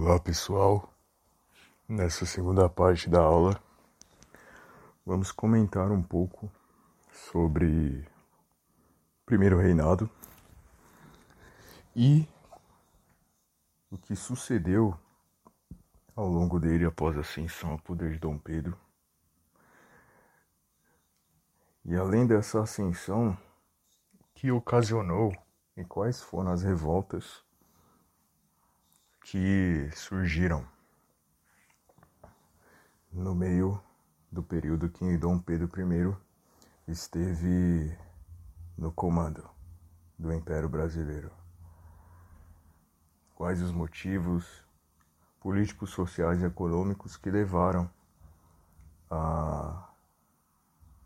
[0.00, 0.94] Olá pessoal,
[1.88, 3.60] nessa segunda parte da aula
[5.04, 6.48] vamos comentar um pouco
[7.10, 8.06] sobre
[9.22, 10.08] o primeiro reinado
[11.96, 12.28] e
[13.90, 14.96] o que sucedeu
[16.14, 18.78] ao longo dele após a ascensão ao poder de Dom Pedro.
[21.84, 23.36] E além dessa ascensão,
[24.32, 25.36] que ocasionou
[25.76, 27.47] e quais foram as revoltas
[29.30, 30.66] que surgiram
[33.12, 33.78] no meio
[34.32, 36.16] do período que Dom Pedro I
[36.90, 37.94] esteve
[38.74, 39.46] no comando
[40.18, 41.30] do Império Brasileiro.
[43.34, 44.64] Quais os motivos
[45.40, 47.90] políticos, sociais e econômicos que levaram
[49.10, 49.90] a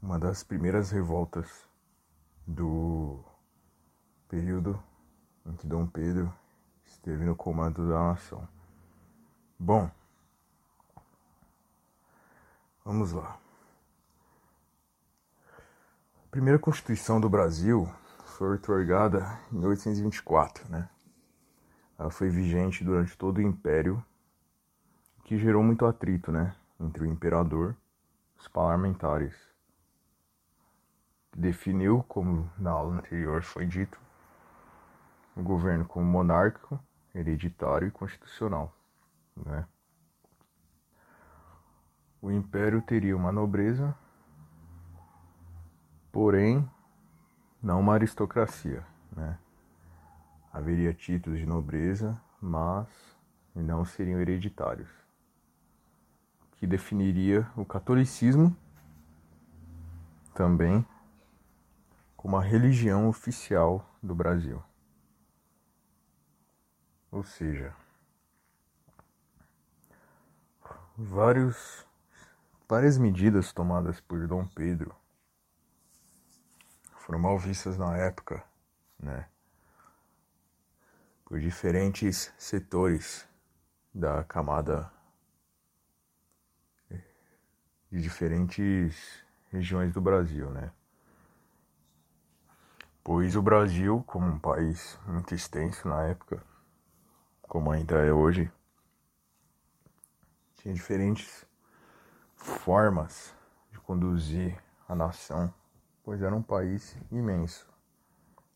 [0.00, 1.68] uma das primeiras revoltas
[2.46, 3.18] do
[4.28, 4.80] período
[5.44, 6.32] em que Dom Pedro
[7.02, 8.46] esteve no comando da nação.
[9.58, 9.90] Bom,
[12.84, 13.36] vamos lá.
[16.24, 17.92] A primeira Constituição do Brasil
[18.24, 20.88] foi otorgada em 1824, né?
[21.98, 24.02] Ela foi vigente durante todo o Império,
[25.24, 26.54] que gerou muito atrito, né?
[26.78, 27.76] Entre o imperador
[28.36, 29.34] e os parlamentares.
[31.36, 34.00] Definiu, como na aula anterior foi dito,
[35.34, 36.78] o governo como monárquico
[37.14, 38.74] hereditário e constitucional.
[39.36, 39.66] Né?
[42.20, 43.94] O império teria uma nobreza,
[46.10, 46.68] porém
[47.62, 48.84] não uma aristocracia.
[49.10, 49.38] Né?
[50.52, 52.88] Haveria títulos de nobreza, mas
[53.54, 54.90] não seriam hereditários.
[56.56, 58.56] Que definiria o catolicismo
[60.34, 60.86] também
[62.16, 64.62] como a religião oficial do Brasil.
[67.12, 67.76] Ou seja,
[70.96, 71.86] vários,
[72.66, 74.96] várias medidas tomadas por Dom Pedro
[76.96, 78.42] foram mal vistas na época,
[78.98, 79.28] né?
[81.26, 83.28] Por diferentes setores
[83.94, 84.90] da camada
[87.90, 90.72] de diferentes regiões do Brasil, né?
[93.04, 96.42] Pois o Brasil, como um país muito extenso na época,
[97.52, 98.50] como ainda é hoje,
[100.54, 101.46] tinha diferentes
[102.34, 103.34] formas
[103.70, 104.58] de conduzir
[104.88, 105.52] a nação,
[106.02, 107.70] pois era um país imenso,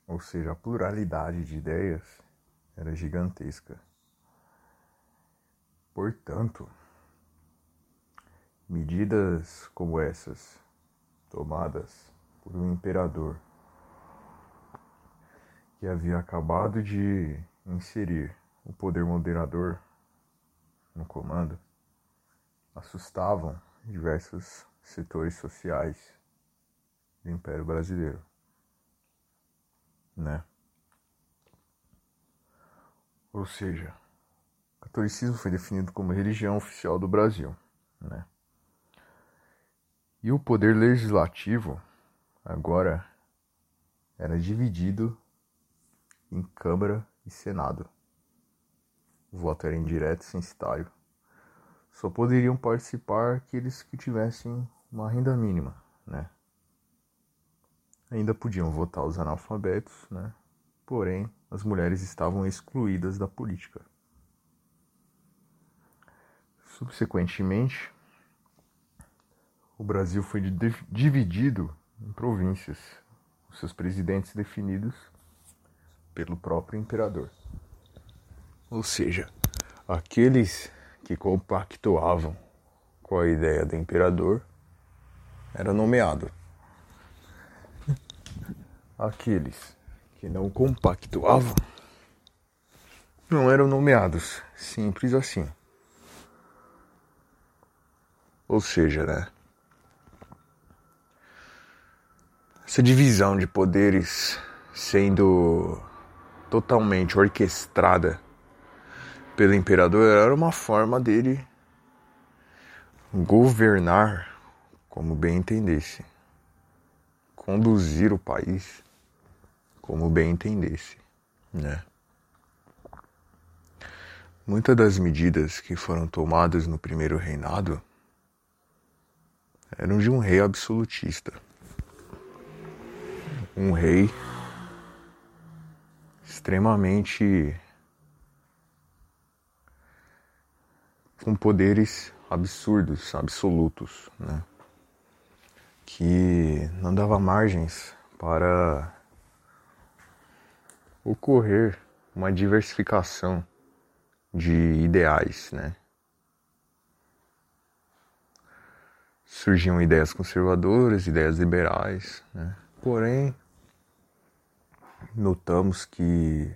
[0.06, 2.22] ou seja, a pluralidade de ideias
[2.74, 3.78] era gigantesca.
[5.92, 6.66] Portanto,
[8.66, 10.58] medidas como essas,
[11.28, 13.38] tomadas por um imperador
[15.78, 18.34] que havia acabado de inserir
[18.66, 19.80] o poder moderador
[20.92, 21.56] no comando
[22.74, 26.12] assustavam diversos setores sociais
[27.22, 28.20] do Império Brasileiro,
[30.16, 30.42] né?
[33.32, 33.94] Ou seja,
[34.80, 37.56] o catolicismo foi definido como religião oficial do Brasil,
[38.00, 38.26] né?
[40.22, 41.80] E o poder legislativo
[42.44, 43.06] agora
[44.18, 45.16] era dividido
[46.32, 47.88] em Câmara e Senado.
[49.36, 50.90] Voto era indireto censitário.
[51.92, 55.76] Só poderiam participar aqueles que tivessem uma renda mínima,
[56.06, 56.30] né?
[58.10, 60.32] Ainda podiam votar os analfabetos, né?
[60.86, 63.84] Porém, as mulheres estavam excluídas da política.
[66.64, 67.92] Subsequentemente,
[69.76, 70.40] o Brasil foi
[70.90, 72.78] dividido em províncias,
[73.50, 74.94] os seus presidentes definidos
[76.14, 77.30] pelo próprio imperador.
[78.68, 79.28] Ou seja,
[79.86, 80.70] aqueles
[81.04, 82.36] que compactuavam
[83.00, 84.42] com a ideia do imperador
[85.54, 86.30] eram nomeados.
[88.98, 89.76] Aqueles
[90.16, 91.54] que não compactuavam
[93.30, 94.42] não eram nomeados.
[94.56, 95.48] Simples assim.
[98.48, 99.28] Ou seja, né?
[102.66, 104.40] Essa divisão de poderes
[104.74, 105.80] sendo
[106.50, 108.20] totalmente orquestrada
[109.36, 111.46] pelo imperador era uma forma dele
[113.12, 114.34] governar
[114.88, 116.02] como bem entendesse,
[117.34, 118.82] conduzir o país
[119.82, 120.96] como bem entendesse,
[121.52, 121.82] né?
[124.46, 127.80] Muitas das medidas que foram tomadas no primeiro reinado
[129.76, 131.32] eram de um rei absolutista.
[133.56, 134.08] Um rei
[136.24, 137.54] extremamente
[141.22, 144.42] com poderes absurdos, absolutos, né?
[145.84, 148.92] que não dava margens para
[151.04, 151.78] ocorrer
[152.14, 153.46] uma diversificação
[154.34, 155.76] de ideais, né?
[159.24, 162.56] Surgiam ideias conservadoras, ideias liberais, né?
[162.82, 163.34] Porém,
[165.14, 166.52] notamos que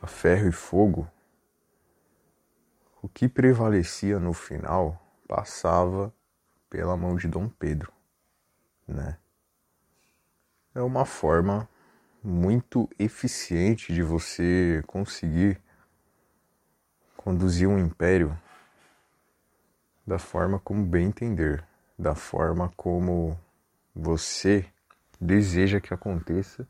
[0.00, 1.10] a ferro e fogo,
[3.02, 6.12] o que prevalecia no final passava
[6.68, 7.92] pela mão de Dom Pedro,
[8.86, 9.18] né?
[10.74, 11.68] É uma forma
[12.22, 15.60] muito eficiente de você conseguir
[17.16, 18.38] conduzir um império
[20.06, 21.64] da forma como bem entender,
[21.98, 23.38] da forma como
[23.94, 24.66] você
[25.20, 26.66] deseja que aconteça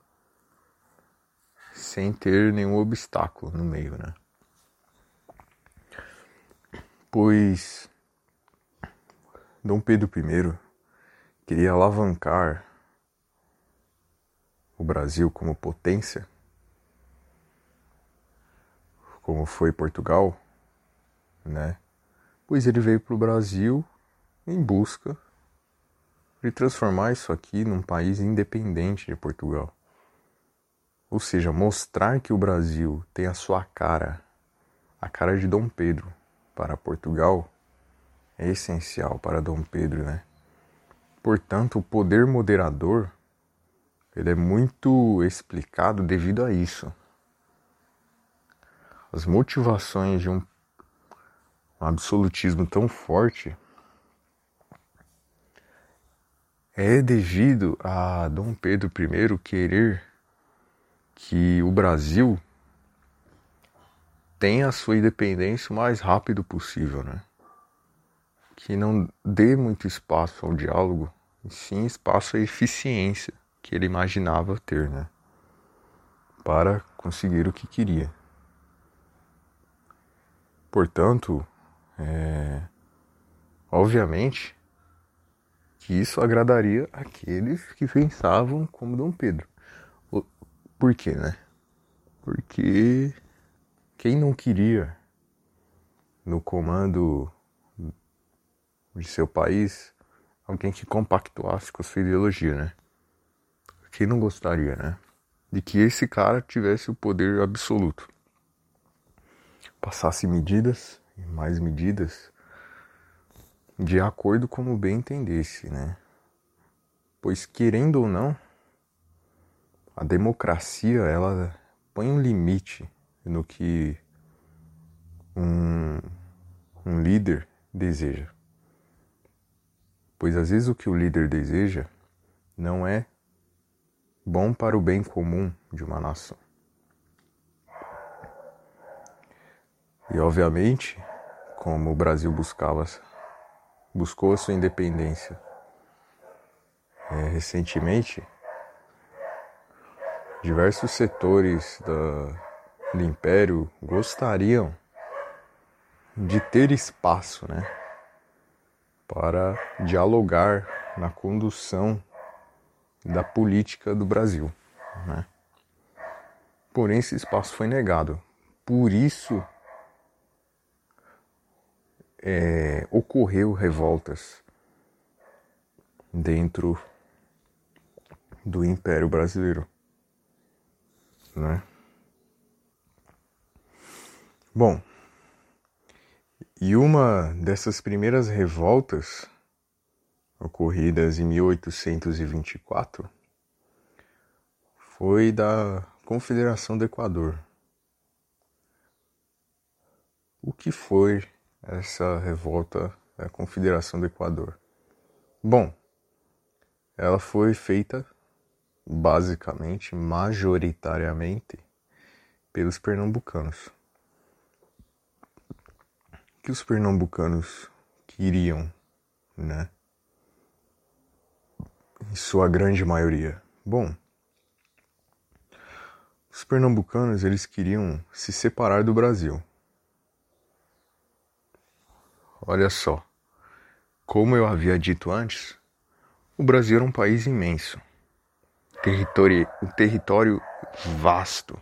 [1.73, 4.15] sem ter nenhum obstáculo no meio, né?
[7.13, 7.91] Pois
[9.65, 10.57] Dom Pedro I
[11.45, 12.65] queria alavancar
[14.79, 16.29] o Brasil como potência,
[19.23, 20.41] como foi Portugal,
[21.45, 21.79] né?
[22.47, 23.85] Pois ele veio para o Brasil
[24.47, 25.19] em busca
[26.41, 29.77] de transformar isso aqui num país independente de Portugal.
[31.11, 34.25] Ou seja, mostrar que o Brasil tem a sua cara,
[35.01, 36.20] a cara de Dom Pedro
[36.61, 37.51] para Portugal,
[38.37, 40.23] é essencial para Dom Pedro, né?
[41.23, 43.11] Portanto, o poder moderador
[44.15, 46.93] ele é muito explicado devido a isso.
[49.11, 50.43] As motivações de um,
[51.81, 53.57] um absolutismo tão forte
[56.77, 60.03] é devido a Dom Pedro I querer
[61.15, 62.39] que o Brasil
[64.41, 67.23] tenha a sua independência o mais rápido possível, né?
[68.57, 71.13] Que não dê muito espaço ao diálogo,
[71.45, 75.07] e sim espaço à eficiência que ele imaginava ter, né?
[76.43, 78.11] Para conseguir o que queria.
[80.71, 81.47] Portanto,
[81.99, 82.63] é,
[83.71, 84.57] obviamente
[85.81, 89.47] que isso agradaria aqueles que pensavam como Dom Pedro.
[90.79, 91.37] Por quê, né?
[92.23, 93.13] Porque
[94.01, 94.97] quem não queria
[96.25, 97.31] no comando
[98.97, 99.95] de seu país
[100.47, 102.73] alguém que compactuasse com a sua ideologia, né?
[103.93, 104.99] Quem não gostaria, né?
[105.53, 108.09] De que esse cara tivesse o poder absoluto.
[109.83, 112.33] Passasse medidas e mais medidas
[113.79, 115.95] de acordo como bem entendesse, né?
[117.21, 118.35] Pois querendo ou não,
[119.95, 121.55] a democracia ela
[121.93, 122.91] põe um limite
[123.25, 123.97] no que
[125.37, 125.99] um,
[126.85, 128.29] um líder deseja.
[130.19, 131.87] Pois às vezes o que o líder deseja
[132.57, 133.07] não é
[134.25, 136.37] bom para o bem comum de uma nação.
[140.13, 140.99] E obviamente,
[141.57, 142.85] como o Brasil buscava
[143.95, 145.41] buscou a sua independência
[147.11, 148.23] é, recentemente,
[150.43, 152.50] diversos setores da,
[152.95, 154.75] do império gostariam
[156.17, 157.63] de ter espaço, né,
[159.07, 160.67] para dialogar
[160.97, 162.03] na condução
[163.05, 164.53] da política do Brasil,
[165.07, 165.25] né?
[166.73, 168.21] Porém, esse espaço foi negado.
[168.65, 169.43] Por isso,
[172.23, 174.43] é, ocorreu revoltas
[176.13, 176.79] dentro
[178.45, 179.67] do Império Brasileiro
[181.35, 181.63] né?
[184.53, 184.83] Bom,
[186.61, 189.25] e uma dessas primeiras revoltas
[190.41, 193.09] ocorridas em 1824
[194.77, 197.39] foi da Confederação do Equador.
[200.43, 201.23] O que foi
[201.63, 204.59] essa revolta da Confederação do Equador?
[205.41, 205.73] Bom,
[206.99, 208.05] ela foi feita
[208.85, 211.57] basicamente, majoritariamente,
[212.53, 213.71] pelos pernambucanos.
[216.43, 217.71] Que os pernambucanos
[218.07, 218.73] queriam,
[219.37, 219.69] né?
[222.11, 223.43] Em sua grande maioria.
[223.65, 223.95] Bom,
[226.31, 229.43] os pernambucanos eles queriam se separar do Brasil.
[232.41, 233.05] Olha só,
[234.07, 235.57] como eu havia dito antes,
[236.39, 237.81] o Brasil era um país imenso
[238.83, 240.41] território, um território
[241.01, 241.61] vasto.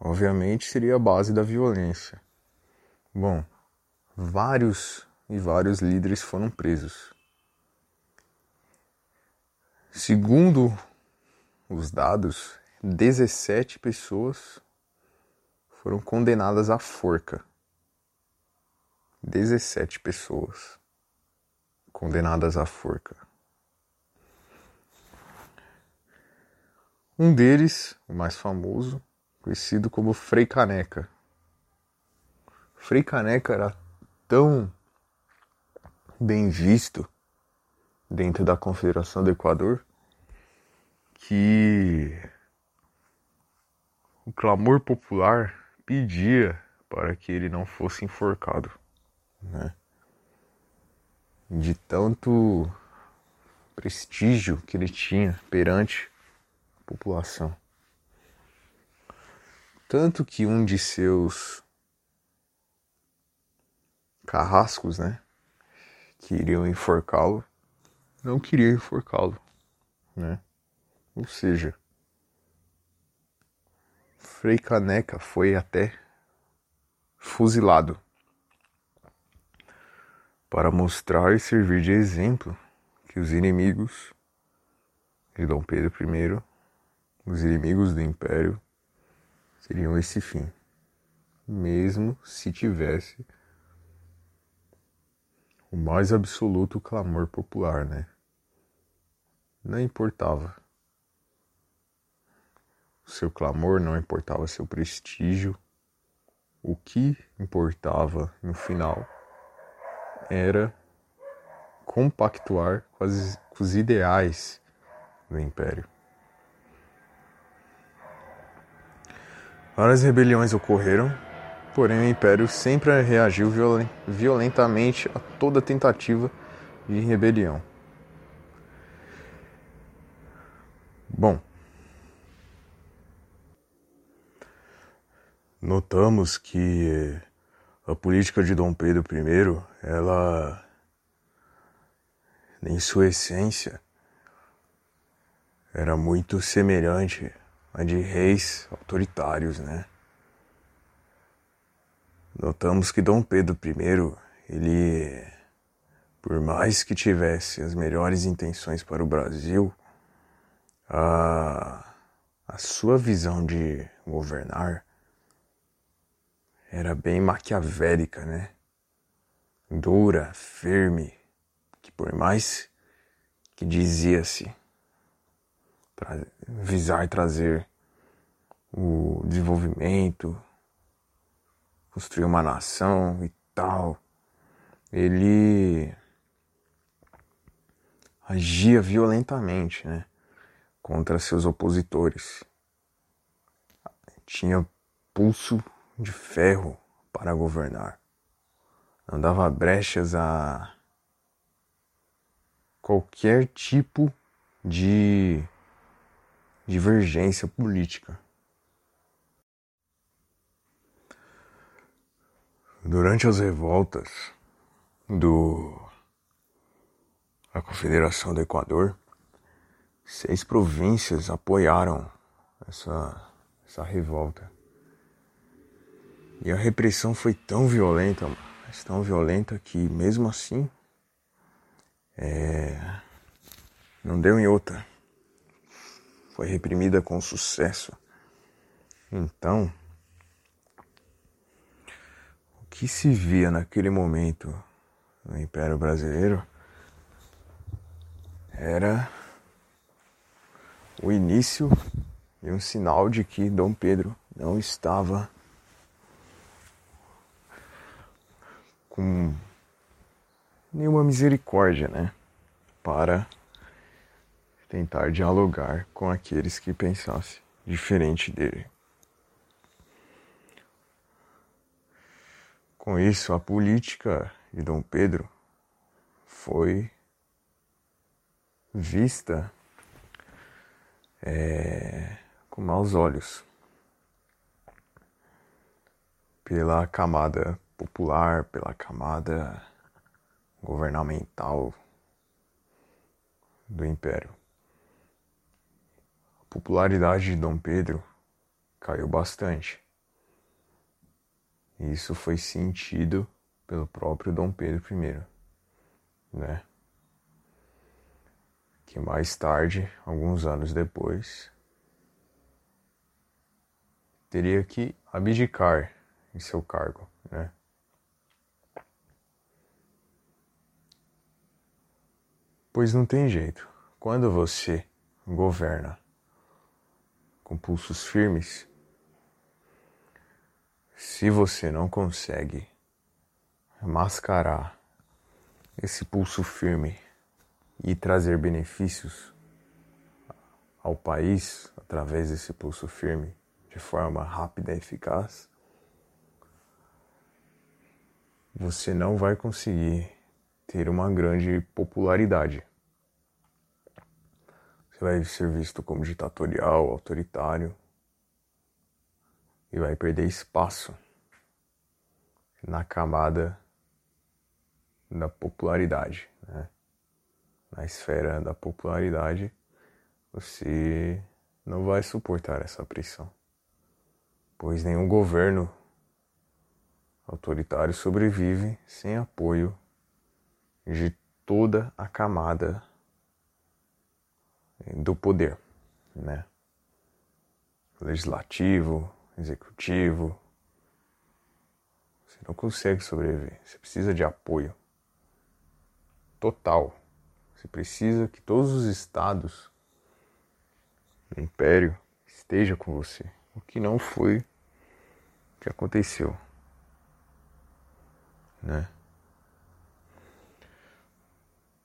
[0.00, 2.20] Obviamente seria a base da violência.
[3.14, 3.44] Bom,
[4.16, 7.12] vários e vários líderes foram presos.
[9.94, 10.74] Segundo
[11.68, 14.58] os dados, 17 pessoas
[15.82, 17.44] foram condenadas à forca.
[19.22, 20.78] 17 pessoas
[21.92, 23.14] condenadas à forca.
[27.18, 29.00] Um deles, o mais famoso,
[29.42, 31.06] conhecido como Frei Caneca.
[32.74, 33.76] Frei Caneca era
[34.26, 34.72] tão
[36.18, 37.06] bem visto
[38.12, 39.84] dentro da Confederação do Equador
[41.14, 42.20] que
[44.24, 45.54] o clamor popular
[45.86, 48.70] pedia para que ele não fosse enforcado,
[49.40, 49.74] né?
[51.50, 52.70] De tanto
[53.74, 56.10] prestígio que ele tinha perante
[56.80, 57.56] a população.
[59.88, 61.62] Tanto que um de seus
[64.26, 65.20] carrascos, né,
[66.18, 67.44] que iriam enforcá-lo,
[68.22, 69.38] não queria enforcá-lo,
[70.14, 70.40] né?
[71.14, 71.74] Ou seja,
[74.16, 75.92] Frei Caneca foi até
[77.16, 77.98] fuzilado
[80.48, 82.56] para mostrar e servir de exemplo
[83.08, 84.12] que os inimigos
[85.34, 86.42] de Dom Pedro I,
[87.24, 88.60] os inimigos do Império,
[89.60, 90.52] seriam esse fim,
[91.46, 93.24] mesmo se tivesse
[95.70, 98.11] o mais absoluto clamor popular, né?
[99.64, 100.56] Não importava
[103.06, 105.56] seu clamor, não importava seu prestígio.
[106.62, 109.06] O que importava no final
[110.30, 110.74] era
[111.84, 114.60] compactuar com, as, com os ideais
[115.30, 115.84] do império.
[119.76, 121.12] Várias rebeliões ocorreram,
[121.74, 123.50] porém o império sempre reagiu
[124.06, 126.30] violentamente a toda tentativa
[126.88, 127.62] de rebelião.
[131.14, 131.38] Bom,
[135.60, 137.20] notamos que
[137.86, 140.64] a política de Dom Pedro I, ela,
[142.62, 143.78] em sua essência,
[145.74, 147.30] era muito semelhante
[147.74, 149.84] à de reis autoritários, né?
[152.40, 154.16] Notamos que Dom Pedro I,
[154.48, 155.30] ele
[156.22, 159.74] por mais que tivesse as melhores intenções para o Brasil,
[160.92, 161.94] a,
[162.46, 164.84] a sua visão de governar
[166.70, 168.50] era bem maquiavélica, né?
[169.70, 171.18] Dura, firme,
[171.80, 172.68] que por mais
[173.56, 174.54] que dizia-se
[176.46, 177.66] visar trazer
[178.70, 180.38] o desenvolvimento,
[181.90, 183.98] construir uma nação e tal,
[184.92, 185.94] ele
[188.28, 190.04] agia violentamente, né,
[190.82, 192.42] contra seus opositores.
[194.26, 194.66] Tinha
[195.14, 195.62] pulso
[195.98, 196.76] de ferro
[197.12, 198.00] para governar.
[199.10, 200.74] Não dava brechas a
[202.80, 204.12] qualquer tipo
[204.64, 205.42] de
[206.66, 208.18] divergência política.
[212.84, 214.32] Durante as revoltas
[215.08, 215.80] do
[217.54, 218.98] a Confederação do Equador,
[220.04, 222.10] seis províncias apoiaram
[222.68, 223.30] essa,
[223.66, 224.50] essa revolta.
[226.44, 228.28] E a repressão foi tão violenta,
[228.66, 230.68] mas tão violenta que mesmo assim
[232.16, 233.00] é,
[234.02, 234.84] não deu em outra.
[236.34, 237.92] Foi reprimida com sucesso.
[239.10, 239.72] Então,
[242.60, 244.52] o que se via naquele momento
[245.24, 246.42] no Império Brasileiro
[248.50, 249.08] era
[251.02, 251.68] o início
[252.40, 255.28] e um sinal de que Dom Pedro não estava
[258.88, 259.34] com
[260.72, 262.12] nenhuma misericórdia, né?
[262.82, 263.26] Para
[264.68, 268.66] tentar dialogar com aqueles que pensassem diferente dele.
[272.78, 275.28] Com isso, a política de Dom Pedro
[276.26, 276.90] foi
[278.72, 279.52] vista
[281.22, 282.18] é,
[282.50, 283.44] com maus olhos
[286.44, 289.64] pela camada popular, pela camada
[290.62, 291.72] governamental
[293.68, 294.30] do império.
[296.40, 298.02] A popularidade de Dom Pedro
[298.78, 299.82] caiu bastante.
[301.78, 303.26] Isso foi sentido
[303.66, 305.22] pelo próprio Dom Pedro I,
[306.32, 306.62] né?
[308.92, 311.50] Que mais tarde, alguns anos depois,
[314.28, 315.90] teria que abdicar
[316.34, 317.50] em seu cargo, né?
[322.70, 323.66] Pois não tem jeito.
[323.98, 324.86] Quando você
[325.26, 325.98] governa
[327.42, 328.68] com pulsos firmes,
[330.94, 332.68] se você não consegue
[333.80, 334.78] mascarar
[335.82, 337.00] esse pulso firme
[337.82, 339.34] e trazer benefícios
[340.82, 343.36] ao país através desse pulso firme
[343.68, 345.48] de forma rápida e eficaz,
[348.54, 350.10] você não vai conseguir
[350.66, 352.62] ter uma grande popularidade.
[354.90, 357.74] Você vai ser visto como ditatorial, autoritário
[359.72, 360.94] e vai perder espaço
[362.62, 363.58] na camada
[365.10, 366.28] da popularidade.
[366.46, 366.68] Né?
[367.74, 369.52] Na esfera da popularidade,
[370.32, 371.22] você
[371.64, 373.30] não vai suportar essa pressão,
[374.58, 375.72] pois nenhum governo
[377.26, 379.76] autoritário sobrevive sem apoio
[380.86, 381.10] de
[381.46, 382.82] toda a camada
[384.94, 385.56] do poder,
[386.14, 386.44] né?
[388.00, 390.38] Legislativo, executivo.
[392.26, 393.60] Você não consegue sobreviver.
[393.62, 394.74] Você precisa de apoio
[396.40, 397.01] total
[397.62, 399.70] você precisa que todos os estados
[401.30, 401.96] do império
[402.26, 406.36] estejam com você, o que não foi o que aconteceu,
[408.60, 408.88] né?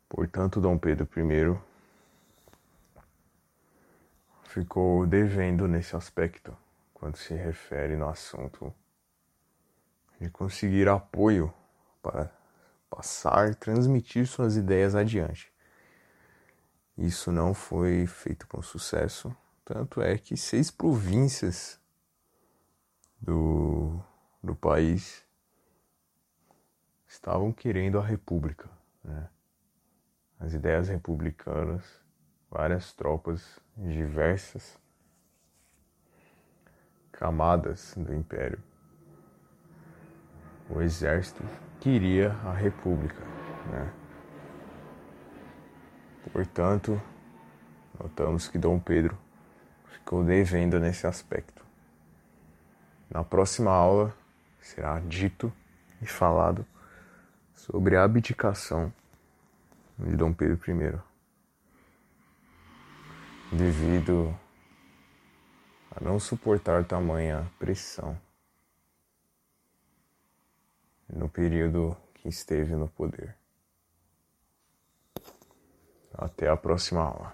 [0.09, 1.59] Portanto, Dom Pedro I
[4.49, 6.57] ficou devendo nesse aspecto
[6.91, 8.73] quando se refere no assunto
[10.19, 11.53] de conseguir apoio
[12.01, 12.31] para
[12.89, 15.55] passar, transmitir suas ideias adiante.
[16.97, 21.79] Isso não foi feito com sucesso, tanto é que seis províncias
[23.21, 24.01] do,
[24.41, 25.23] do país
[27.07, 28.69] estavam querendo a república.
[29.03, 29.29] Né?
[30.39, 31.83] As ideias republicanas,
[32.49, 34.79] várias tropas diversas
[37.11, 38.61] camadas do império.
[40.69, 41.43] O exército
[41.79, 43.23] queria a república.
[43.71, 44.06] Né?
[46.31, 47.01] Portanto,
[47.99, 49.17] notamos que Dom Pedro
[49.91, 51.65] ficou devendo nesse aspecto.
[53.09, 54.13] Na próxima aula
[54.59, 55.51] será dito
[56.01, 56.65] e falado
[57.53, 58.93] sobre a abdicação
[59.97, 60.99] de Dom Pedro I,
[63.55, 64.37] devido
[65.89, 68.19] a não suportar tamanha pressão
[71.09, 73.35] no período que esteve no poder.
[76.17, 77.33] Até a próxima aula.